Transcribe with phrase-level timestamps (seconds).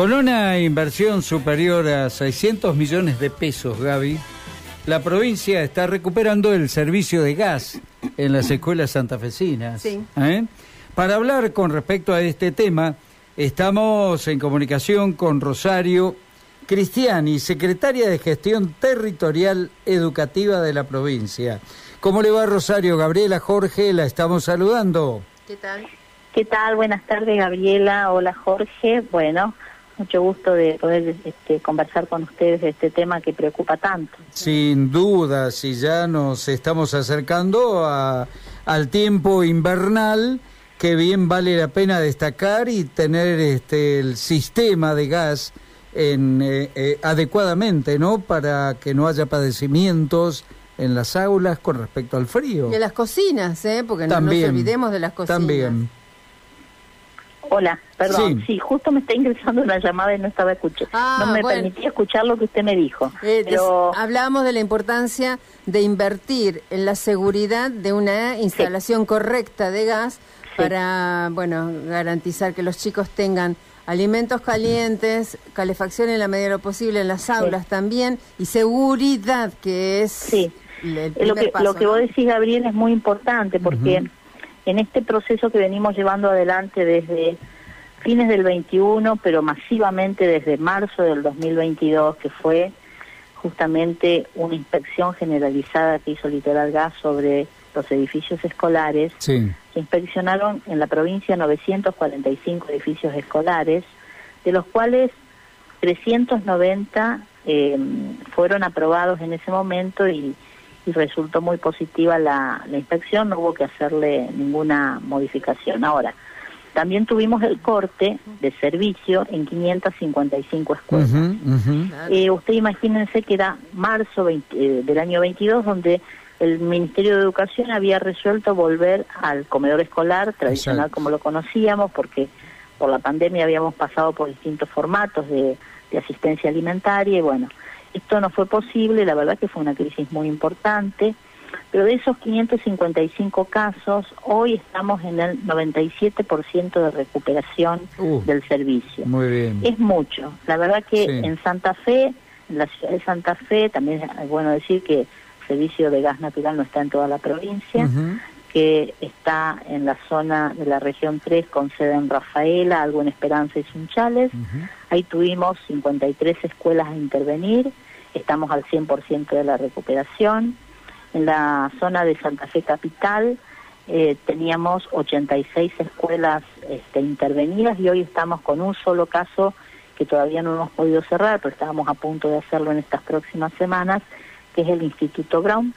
[0.00, 4.18] Con una inversión superior a 600 millones de pesos, Gaby,
[4.86, 7.78] la provincia está recuperando el servicio de gas
[8.16, 9.82] en las escuelas santafesinas.
[9.82, 10.02] Sí.
[10.16, 10.46] ¿eh?
[10.94, 12.94] Para hablar con respecto a este tema,
[13.36, 16.16] estamos en comunicación con Rosario
[16.64, 21.60] Cristiani, secretaria de Gestión Territorial Educativa de la provincia.
[22.00, 22.96] ¿Cómo le va Rosario?
[22.96, 25.20] Gabriela Jorge, la estamos saludando.
[25.46, 25.86] ¿Qué tal?
[26.34, 26.76] ¿Qué tal?
[26.76, 28.12] Buenas tardes, Gabriela.
[28.12, 29.02] Hola, Jorge.
[29.10, 29.52] Bueno,
[30.00, 34.16] mucho gusto de poder este, conversar con ustedes de este tema que preocupa tanto.
[34.32, 38.26] Sin duda, si ya nos estamos acercando a,
[38.64, 40.40] al tiempo invernal,
[40.78, 45.52] que bien vale la pena destacar y tener este el sistema de gas
[45.92, 48.20] en, eh, eh, adecuadamente, ¿no?
[48.20, 50.44] Para que no haya padecimientos
[50.78, 52.70] en las aulas con respecto al frío.
[52.70, 53.84] Y en las cocinas, ¿eh?
[53.86, 55.38] Porque no nos olvidemos de las cocinas.
[55.38, 55.90] También.
[57.50, 58.38] Hola, perdón.
[58.40, 58.44] Sí.
[58.54, 60.90] Sí, justo me está ingresando una llamada y no estaba escuchando.
[60.92, 61.62] Ah, no me bueno.
[61.62, 63.12] permitía escuchar lo que usted me dijo.
[63.22, 69.70] Eh, pero hablábamos de la importancia de invertir en la seguridad de una instalación correcta
[69.70, 70.20] de gas
[70.56, 76.58] para, bueno, garantizar que los chicos tengan alimentos calientes, calefacción en la medida de lo
[76.60, 80.52] posible en las aulas también y seguridad, que es Sí.
[80.84, 81.90] el primer lo que, paso, lo que ¿no?
[81.90, 84.04] vos decís, Gabriel, es muy importante porque
[84.66, 87.36] en este proceso que venimos llevando adelante desde
[88.00, 92.72] fines del 21, pero masivamente desde marzo del 2022, que fue
[93.36, 99.50] justamente una inspección generalizada que hizo Litoral Gas sobre los edificios escolares, Sí.
[99.72, 103.84] se inspeccionaron en la provincia 945 edificios escolares,
[104.44, 105.10] de los cuales
[105.80, 107.78] 390 eh,
[108.32, 110.34] fueron aprobados en ese momento y,
[110.86, 115.84] y resultó muy positiva la, la inspección, no hubo que hacerle ninguna modificación.
[115.84, 116.14] Ahora,
[116.72, 121.10] también tuvimos el corte de servicio en 555 escuelas.
[121.10, 121.88] Ujú.
[121.88, 122.14] Claro.
[122.14, 126.00] Eh, usted imagínense que era marzo 20 eh, del año 22 donde
[126.38, 130.94] el Ministerio de Educación había resuelto volver al comedor escolar tradicional Exacto.
[130.94, 132.28] como lo conocíamos porque
[132.78, 135.58] por la pandemia habíamos pasado por distintos formatos de,
[135.90, 137.48] de asistencia alimentaria y bueno,
[137.94, 141.14] esto no fue posible, la verdad que fue una crisis muy importante,
[141.72, 148.20] pero de esos 555 casos, hoy estamos en el 97% de recuperación Uh.
[148.24, 149.04] del servicio.
[149.06, 149.60] Muy bien.
[149.62, 150.32] Es mucho.
[150.46, 151.10] La verdad que Sí.
[151.26, 152.12] en Santa Fe,
[152.48, 155.06] en la ciudad de Santa Fe, también es bueno decir que el
[155.48, 157.88] servicio de gas natural no está en toda la provincia.
[158.52, 163.08] Que está en la zona de la región 3 con sede en Rafaela, algo en
[163.08, 164.32] Esperanza y Sunchales.
[164.90, 167.72] Ahí tuvimos 53 escuelas a intervenir,
[168.12, 170.56] estamos al 100% de la recuperación.
[171.14, 173.38] En la zona de Santa Fe Capital
[173.86, 179.54] eh, teníamos 86 escuelas este, intervenidas y hoy estamos con un solo caso
[179.96, 183.52] que todavía no hemos podido cerrar, pero estábamos a punto de hacerlo en estas próximas
[183.58, 184.02] semanas,
[184.54, 185.74] que es el Instituto Brown.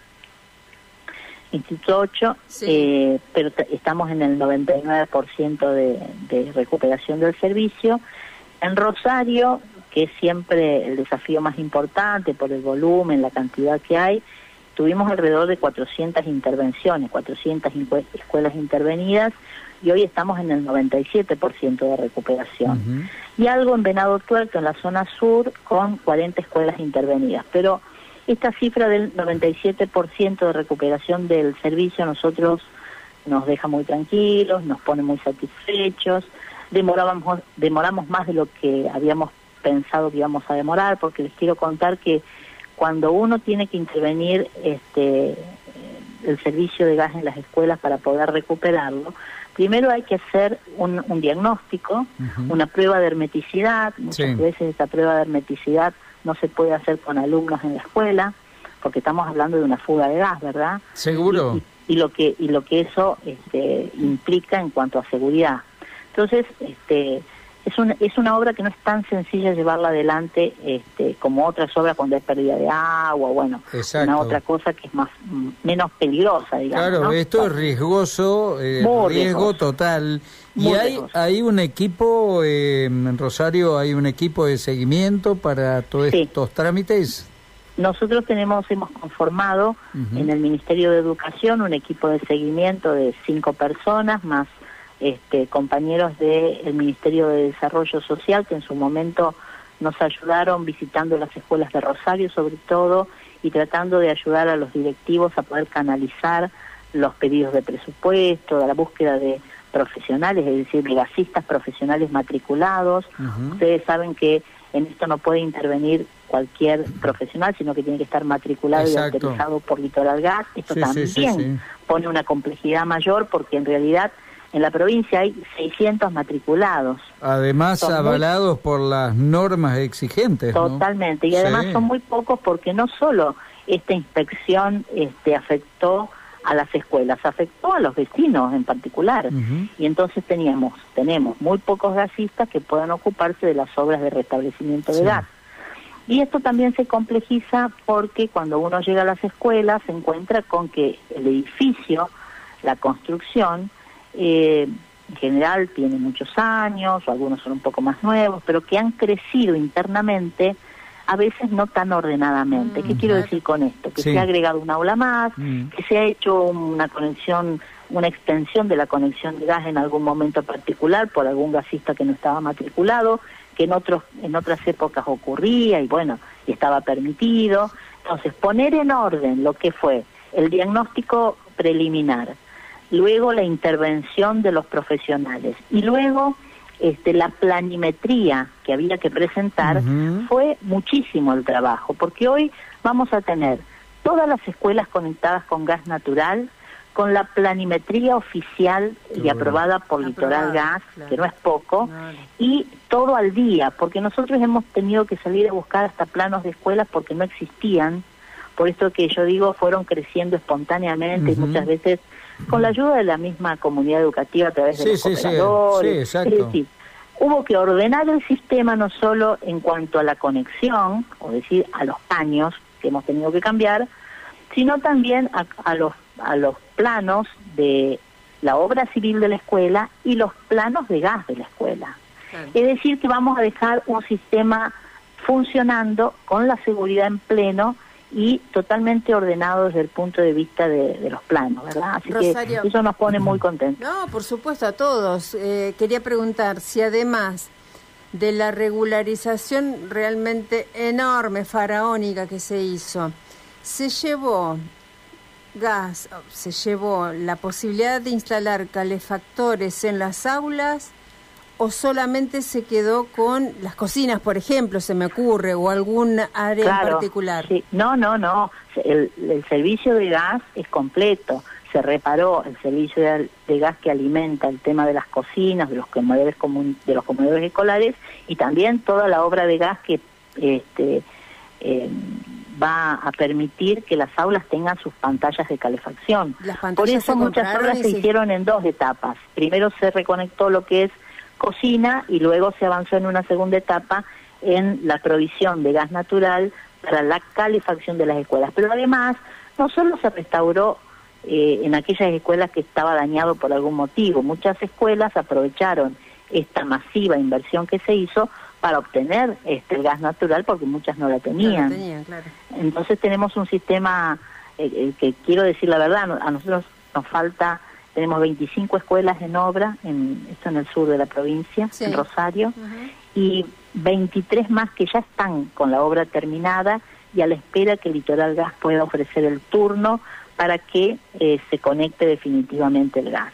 [1.53, 2.65] Instituto 8, Sí.
[2.67, 5.99] eh, pero estamos en el 99% de,
[6.29, 7.99] de recuperación del servicio.
[8.61, 13.97] En Rosario, que es siempre el desafío más importante por el volumen, la cantidad que
[13.97, 14.23] hay,
[14.75, 19.31] tuvimos alrededor de 400 intervenciones, 400 incue- escuelas intervenidas
[19.83, 23.07] y hoy estamos en el 97% de recuperación.
[23.37, 27.45] Y algo en Venado Tuerto, en la zona sur, con 40 escuelas intervenidas.
[27.51, 27.81] Pero
[28.27, 32.61] esta cifra del 97% de recuperación del servicio a nosotros
[33.25, 36.25] nos deja muy tranquilos, nos pone muy satisfechos.
[36.71, 39.29] Demorábamos, demoramos más de lo que habíamos
[39.61, 42.21] pensado que íbamos a demorar, porque les quiero contar que
[42.75, 45.37] cuando uno tiene que intervenir este,
[46.25, 49.13] el servicio de gas en las escuelas para poder recuperarlo,
[49.53, 52.05] primero hay que hacer un, un diagnóstico,
[52.49, 53.93] una prueba de hermeticidad.
[53.97, 54.35] Muchas Sí.
[54.35, 58.33] veces esta prueba de hermeticidad no se puede hacer con alumnos en la escuela,
[58.81, 60.81] porque estamos hablando de una fuga de gas, ¿verdad?
[60.93, 61.61] ¿Seguro?
[61.87, 65.61] y, y lo que y lo que eso este, implica en cuanto a seguridad.
[66.09, 67.23] Entonces, este,
[67.65, 71.75] es una es una obra que no es tan sencilla llevarla adelante este, como otras
[71.77, 74.09] obras cuando hay pérdida de agua, bueno, Exacto.
[74.11, 76.87] una otra cosa que es más mm, menos peligrosa, digamos.
[76.87, 77.11] Claro, ¿no?
[77.13, 80.21] esto es riesgoso, eh, riesgo total.
[80.55, 81.17] Y Muy hay, riesgoso.
[81.19, 86.21] hay un equipo, eh, en Rosario, hay un equipo de seguimiento para todos Sí.
[86.23, 87.27] estos trámites.
[87.75, 89.75] Nosotros tenemos, hemos conformado
[90.15, 94.47] en el Ministerio de Educación un equipo de seguimiento de cinco personas, más
[95.03, 99.35] este, compañeros del Ministerio de Desarrollo Social, que en su momento
[99.81, 103.09] nos ayudaron visitando las escuelas de Rosario sobre todo
[103.41, 106.49] y tratando de ayudar a los directivos a poder canalizar
[106.93, 109.41] los pedidos de presupuesto, a la búsqueda de
[109.73, 113.05] profesionales, es decir, de gasistas profesionales matriculados.
[113.51, 114.41] Ustedes saben que
[114.71, 119.59] en esto no puede intervenir cualquier profesional, sino que tiene que estar matriculado y autorizado
[119.59, 120.45] por Litoral Gas.
[120.55, 124.13] Esto también pone una complejidad mayor porque en realidad
[124.53, 127.01] en la provincia hay 600 matriculados.
[127.21, 130.53] Además, avalados por las normas exigentes.
[130.53, 133.35] Totalmente, y además son muy pocos porque no solo
[133.65, 136.09] esta inspección este, afectó
[136.43, 139.29] a las escuelas, afectó a los vecinos en particular.
[139.79, 144.93] Y entonces teníamos, tenemos muy pocos gasistas que puedan ocuparse de las obras de restablecimiento
[144.93, 145.25] de gas.
[146.05, 150.67] Y esto también se complejiza porque cuando uno llega a las escuelas se encuentra con
[150.67, 152.09] que el edificio,
[152.61, 153.69] la construcción,
[154.13, 154.67] eh,
[155.09, 158.91] en general tiene muchos años, o algunos son un poco más nuevos, pero que han
[158.91, 160.55] crecido internamente
[161.05, 162.81] a veces no tan ordenadamente.
[162.81, 163.91] ¿Qué mm, quiero decir con esto?
[163.91, 165.69] Que se ha agregado una aula más, mm.
[165.69, 170.03] que se ha hecho una conexión, una extensión de la conexión de gas en algún
[170.03, 173.19] momento particular por algún gasista que no estaba matriculado,
[173.55, 177.69] que en otros en otras épocas ocurría y bueno, y estaba permitido.
[178.03, 182.35] Entonces, poner en orden lo que fue el diagnóstico preliminar,
[182.93, 186.37] luego la intervención de los profesionales y luego
[186.79, 189.81] este, la planimetría que había que presentar,
[190.27, 192.51] fue muchísimo el trabajo, porque hoy
[192.83, 193.59] vamos a tener
[194.03, 196.49] todas las escuelas conectadas con gas natural,
[196.93, 201.89] con la planimetría oficial y aprobada por Litoral Gas, que no es poco,
[202.37, 206.51] y todo al día, porque nosotros hemos tenido que salir a buscar hasta planos de
[206.51, 208.03] escuelas porque no existían,
[208.55, 211.99] por esto que yo digo, fueron creciendo espontáneamente y muchas veces
[212.49, 216.09] con la ayuda de la misma comunidad educativa a través de los sí, cooperadores.
[216.09, 216.65] Sí, es decir,
[217.19, 221.85] hubo que ordenar el sistema no solo en cuanto a la conexión, o decir, a
[221.85, 223.87] los años que hemos tenido que cambiar,
[224.53, 227.99] sino también a, los, a los planos de
[228.41, 231.97] la obra civil de la escuela y los planos de gas de la escuela.
[232.53, 234.73] Es decir, que vamos a dejar un sistema
[235.25, 237.75] funcionando con la seguridad en pleno
[238.13, 241.95] y totalmente ordenado desde el punto de vista de, los planos, ¿verdad?
[241.95, 243.87] Así que eso nos pone muy contentos.
[243.87, 245.35] No, por supuesto, a todos.
[245.35, 247.49] Eh, quería preguntar si además
[248.11, 253.11] de la regularización realmente enorme, faraónica que se hizo,
[253.63, 254.57] se llevó
[255.55, 260.91] gas, se llevó la posibilidad de instalar calefactores en las aulas
[261.63, 266.81] o solamente se quedó con las cocinas, por ejemplo, se me ocurre, o algún área
[266.81, 267.47] en particular?
[267.71, 268.51] No, no, no.
[268.83, 269.09] El,
[269.47, 271.41] servicio de gas es completo.
[271.71, 273.01] Se reparó el servicio
[273.47, 276.35] de, gas que alimenta el tema de las cocinas, de los comedores
[276.85, 277.95] de los comedores escolares
[278.27, 280.01] y también toda la obra de gas que
[280.35, 281.01] este,
[281.61, 281.89] eh,
[282.61, 286.35] va a permitir que las aulas tengan sus pantallas de calefacción.
[286.75, 289.15] Por eso muchas aulas se hicieron en dos etapas.
[289.33, 290.91] Primero se reconectó lo que es
[291.43, 294.05] cocina y luego se avanzó en una segunda etapa
[294.41, 298.51] en la provisión de gas natural para la calefacción de las escuelas.
[298.55, 299.17] Pero además,
[299.57, 300.77] no solo se restauró
[301.25, 305.97] eh, en aquellas escuelas que estaba dañado por algún motivo, muchas escuelas aprovecharon
[306.31, 308.29] esta masiva inversión que se hizo
[308.61, 312.05] para obtener este gas natural porque muchas no la tenían.
[312.57, 314.17] Entonces tenemos un sistema
[314.57, 316.63] eh, eh, que quiero decir la verdad, a nosotros
[316.95, 317.59] nos falta
[317.93, 322.53] tenemos 25 escuelas en obra, en, esto en el sur de la provincia, en Rosario,
[323.15, 326.81] y 23 más que ya están con la obra terminada
[327.13, 329.99] y a la espera que Litoral Gas pueda ofrecer el turno
[330.35, 333.31] para que eh, se conecte definitivamente el gas.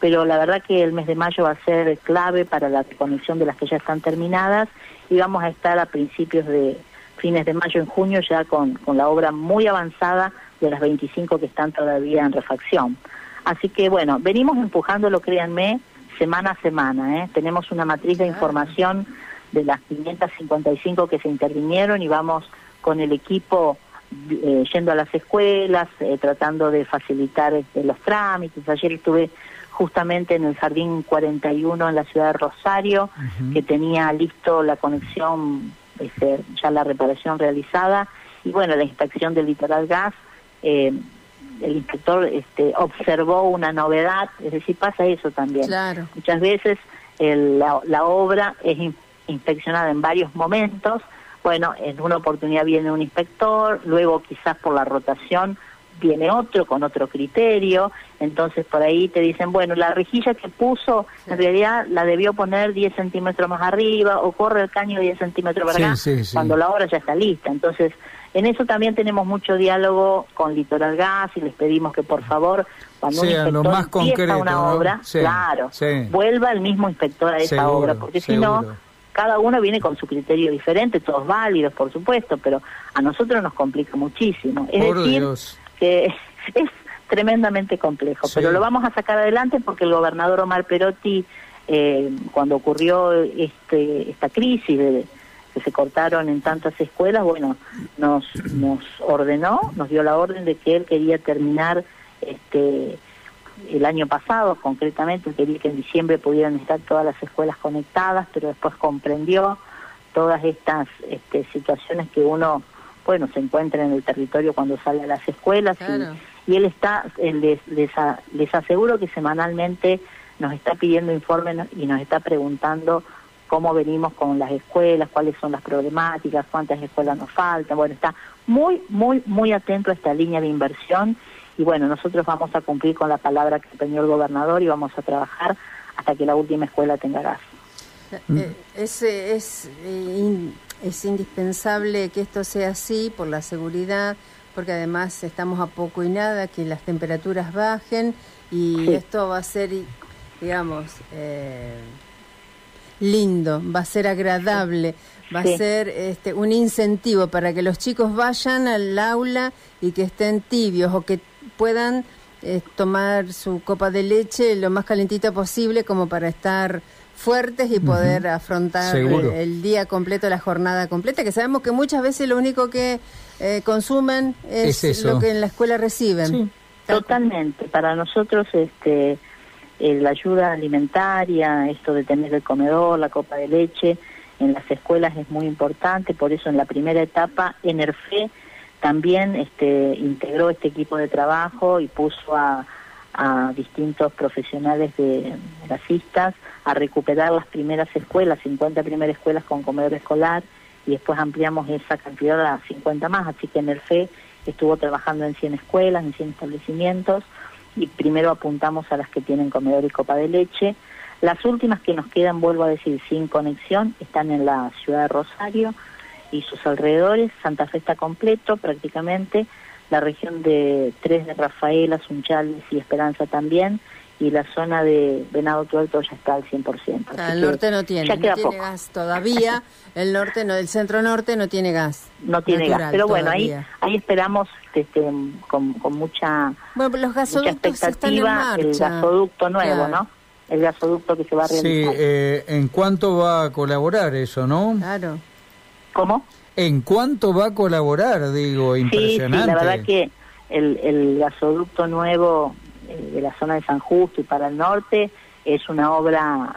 [0.00, 3.38] Pero la verdad que el mes de mayo va a ser clave para la conexión
[3.38, 4.68] de las que ya están terminadas
[5.10, 6.78] y vamos a estar a principios de
[7.16, 11.38] fines de mayo, en junio, ya con, con la obra muy avanzada de las 25
[11.38, 12.96] que están todavía en refacción.
[13.48, 15.80] Así que bueno, venimos empujándolo, créanme,
[16.18, 17.24] semana a semana.
[17.24, 17.30] ¿eh?
[17.32, 19.06] Tenemos una matriz de información
[19.52, 22.44] de las 555 que se intervinieron y vamos
[22.82, 23.78] con el equipo
[24.28, 28.68] eh, yendo a las escuelas, eh, tratando de facilitar este, los trámites.
[28.68, 29.30] Ayer estuve
[29.70, 33.08] justamente en el Jardín 41 en la ciudad de Rosario,
[33.54, 38.08] que tenía listo la conexión, este, ya la reparación realizada,
[38.44, 40.12] y bueno, la inspección del litoral gas.
[40.62, 40.92] Eh,
[41.62, 45.68] el inspector este, observó una novedad, es decir, pasa eso también.
[46.14, 46.78] Muchas veces
[47.18, 48.78] la, obra es
[49.26, 51.02] inspeccionada en varios momentos,
[51.42, 55.56] bueno, en una oportunidad viene un inspector, luego quizás por la rotación
[56.00, 61.06] viene otro con otro criterio, entonces por ahí te dicen, bueno, la rejilla que puso
[61.26, 65.66] en realidad la debió poner 10 centímetros más arriba o corre el caño 10 centímetros
[65.66, 66.00] para acá,
[66.32, 67.50] cuando la obra ya está lista.
[67.50, 67.92] Entonces,
[68.34, 72.66] en eso también tenemos mucho diálogo con Litoral Gas y les pedimos que por favor,
[73.00, 75.70] cuando un inspector más empieza una obra, claro,
[76.10, 78.64] vuelva el mismo inspector a esa obra, porque si no
[79.12, 82.62] cada uno viene con su criterio diferente, todos válidos, por supuesto, pero
[82.94, 84.68] a nosotros nos complica muchísimo.
[84.70, 85.24] Es decir,
[85.80, 86.04] que
[86.54, 86.70] es
[87.08, 91.24] tremendamente complejo, pero lo vamos a sacar adelante porque el gobernador Omar Perotti,
[91.66, 95.04] eh, cuando ocurrió este, esta crisis de,
[95.58, 97.56] que se cortaron en tantas escuelas, bueno,
[97.96, 101.84] nos, nos ordenó, nos dio la orden de que él quería terminar
[102.20, 102.98] este
[103.70, 108.48] el año pasado, concretamente, quería que en diciembre pudieran estar todas las escuelas conectadas, pero
[108.48, 109.58] después comprendió
[110.14, 112.62] todas estas este, situaciones que uno,
[113.04, 115.76] bueno, se encuentra en el territorio cuando sale a las escuelas
[116.46, 117.90] y, él está, les, les,
[118.32, 120.00] les aseguro que semanalmente
[120.38, 123.02] nos está pidiendo informes y nos está preguntando
[123.48, 127.76] cómo venimos con las escuelas, cuáles son las problemáticas, cuántas escuelas nos faltan.
[127.76, 128.14] Bueno, está
[128.46, 131.16] muy, muy, muy atento a esta línea de inversión
[131.56, 134.92] y bueno, nosotros vamos a cumplir con la palabra que empeñó el gobernador y vamos
[134.96, 135.56] a trabajar
[135.96, 137.40] hasta que la última escuela tenga gas.
[138.12, 140.50] Eh, es, es, eh,
[140.82, 144.16] es indispensable que esto sea así por la seguridad,
[144.54, 148.14] porque además estamos a poco y nada, que las temperaturas bajen
[148.50, 149.70] y esto va a ser,
[150.40, 151.80] digamos, eh,
[153.00, 154.94] lindo, va a ser agradable
[155.34, 160.02] va a ser este, un incentivo para que los chicos vayan al aula y que
[160.02, 161.20] estén tibios o que
[161.56, 162.04] puedan
[162.42, 166.82] eh, tomar su copa de leche lo más calentita posible como para estar
[167.14, 172.28] fuertes y poder afrontar el, día completo, la jornada completa, que sabemos que muchas veces
[172.28, 173.00] lo único que
[173.40, 176.52] eh, consumen es, lo que en la escuela reciben.
[176.86, 177.66] Totalmente.
[177.66, 179.18] Para nosotros, este,
[179.78, 183.98] la ayuda alimentaria, esto de tener el comedor, la copa de leche
[184.40, 186.14] en las escuelas es muy importante.
[186.14, 188.30] Por eso, en la primera etapa, ENERFE
[188.80, 192.64] también este, integró este equipo de trabajo y puso a,
[193.56, 195.34] distintos profesionales de
[195.68, 200.44] gasistas a recuperar las primeras escuelas, 50 primeras escuelas con comedor escolar
[200.86, 204.08] y después ampliamos esa cantidad a 50 más, así que en el FE
[204.46, 207.24] estuvo trabajando en 100 escuelas, en 100 establecimientos
[207.78, 210.74] y primero apuntamos a las que tienen comedor y copa de leche.
[211.20, 215.08] Las últimas que nos quedan, vuelvo a decir, sin conexión, están en la ciudad de
[215.08, 215.74] Rosario,
[216.30, 217.30] y sus alrededores.
[217.42, 219.46] Santa Fe está completo prácticamente,
[219.90, 223.80] la región de Tres de Rafaela, Sunchales y Esperanza también,
[224.20, 227.06] y la zona de Venado Tuerto ya está al 100%.
[227.16, 229.62] Ah, el norte no tiene, no tiene gas todavía,
[229.94, 232.08] el norte no, el centro norte no tiene gas.
[232.22, 235.02] No tiene gas, pero bueno, ahí ahí esperamos este,
[235.48, 240.08] con, con mucha, bueno, los gasoductos expectativa el gasoducto nuevo, ¿no?
[240.48, 241.92] El gasoducto que se va a realizar.
[241.92, 244.76] Sí, eh, ¿en cuánto va a colaborar eso, no?
[244.78, 245.18] Claro.
[245.92, 246.24] ¿Cómo?
[246.56, 248.32] ¿En cuánto va a colaborar?
[248.32, 249.44] Digo, impresionante.
[249.44, 250.10] Sí, la verdad que
[250.48, 252.54] el, el gasoducto nuevo
[252.96, 255.10] de la zona de San Justo y para el norte
[255.44, 256.54] es una obra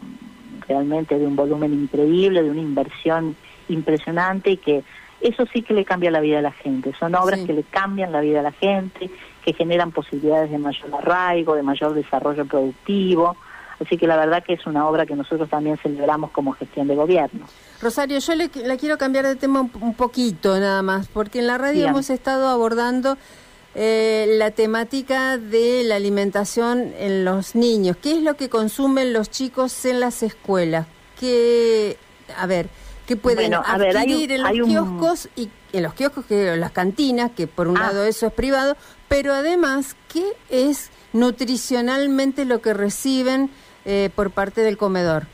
[0.68, 3.36] realmente de un volumen increíble, de una inversión
[3.68, 4.84] impresionante y que
[5.22, 6.94] eso sí que le cambia la vida a la gente.
[7.00, 9.10] Son obras que le cambian la vida a la gente,
[9.46, 13.38] que generan posibilidades de mayor arraigo, de mayor desarrollo productivo.
[13.80, 16.96] Así que la verdad que es una obra que nosotros también celebramos como gestión de
[16.96, 17.46] gobierno.
[17.82, 21.88] Rosario, yo le, quiero cambiar de tema un, poquito nada más, porque en la radio
[21.88, 23.18] hemos estado abordando
[23.74, 27.98] eh, la temática de la alimentación en los niños.
[28.02, 30.88] ¿Qué es lo que consumen los chicos en las escuelas?
[31.20, 31.98] ¿Qué,
[32.38, 32.68] a ver,
[33.06, 37.68] qué pueden adquirir en los kioscos y en los kioscos, que las cantinas, que por
[37.68, 37.88] un ah.
[37.88, 38.76] lado eso es privado,
[39.08, 43.50] pero además, ¿qué es nutricionalmente lo que reciben
[43.86, 45.28] eh, por parte del comedor?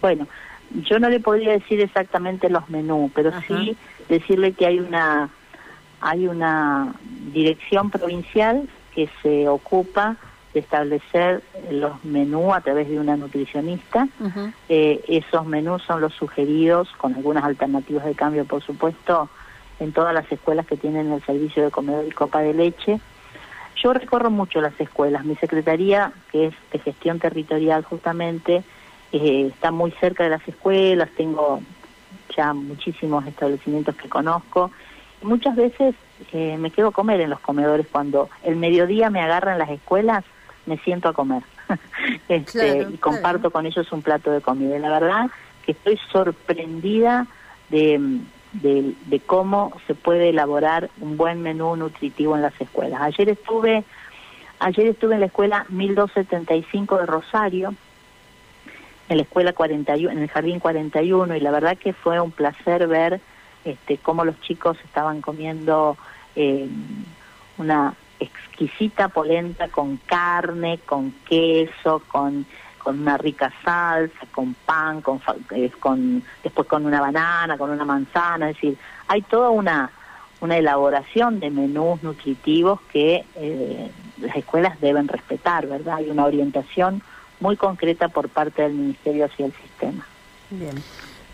[0.00, 0.26] Bueno,
[0.70, 3.76] yo no le podría decir exactamente los menús, pero sí
[4.08, 5.30] decirle que hay una
[6.00, 6.94] hay una
[7.32, 10.16] dirección provincial que se ocupa
[10.54, 14.08] de establecer los menús a través de una nutricionista.
[14.68, 19.28] Eh, esos menús son los sugeridos, con algunas alternativas de cambio, por supuesto,
[19.78, 23.00] en todas las escuelas que tienen el servicio de comedor y copa de leche.
[23.76, 25.24] Yo recorro mucho las escuelas.
[25.24, 28.62] Mi secretaría, que es de gestión territorial justamente,
[29.12, 31.62] eh, está muy cerca de las escuelas, tengo
[32.36, 34.70] ya muchísimos establecimientos que conozco.
[35.22, 35.94] Muchas veces
[36.32, 40.24] eh, me quedo a comer en los comedores cuando el mediodía me agarran las escuelas,
[40.66, 41.42] me siento a comer
[42.28, 44.76] este, y comparto con ellos un plato de comida.
[44.76, 45.30] Y la verdad
[45.64, 47.26] que estoy sorprendida
[47.68, 48.20] de,
[48.52, 53.00] de, de, cómo se puede elaborar un buen menú nutritivo en las escuelas.
[53.02, 53.84] Ayer estuve,
[54.58, 57.74] ayer estuve en la escuela 1275 de Rosario,
[59.08, 62.86] en la escuela 41, en el jardín 41, y la verdad que fue un placer
[62.86, 63.20] ver
[63.64, 65.96] este, cómo los chicos estaban comiendo
[66.36, 66.68] eh,
[67.58, 72.46] una exquisita polenta con carne, con queso, con,
[72.78, 75.20] con una rica salsa, con pan, con,
[75.52, 78.76] eh, con después con una banana, con una manzana, es decir,
[79.08, 79.90] hay toda una,
[80.40, 85.96] una elaboración de menús nutritivos que eh, las escuelas deben respetar, ¿verdad?
[85.96, 87.02] Hay una orientación
[87.40, 90.06] muy concreta por parte del Ministerio hacia el sistema.
[90.50, 90.74] Bien.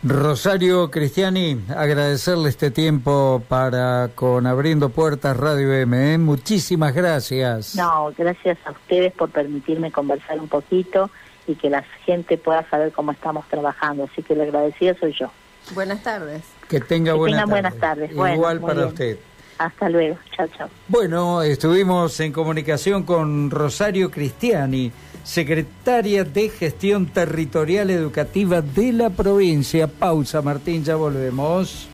[0.08, 6.14] Rosario Cristiani, agradecerle este tiempo para con Abriendo Puertas Radio M.
[6.14, 6.16] ¿eh?
[6.16, 7.74] Muchísimas gracias.
[7.74, 11.10] No, gracias a ustedes por permitirme conversar un poquito
[11.48, 14.04] y que la gente pueda saber cómo estamos trabajando.
[14.04, 15.32] Así que le agradecida soy yo.
[15.74, 16.42] Buenas tardes.
[16.68, 18.12] Que tenga que buenas tardes.
[18.12, 19.18] Igual para usted.
[19.58, 20.16] Hasta luego.
[20.36, 20.68] Chao, chao.
[20.88, 24.92] Bueno, estuvimos en comunicación con Rosario Cristiani
[25.26, 29.88] secretaria de Gestión Territorial Educativa de la provincia.
[29.88, 31.84] Pausa, Martín, ya volvemos.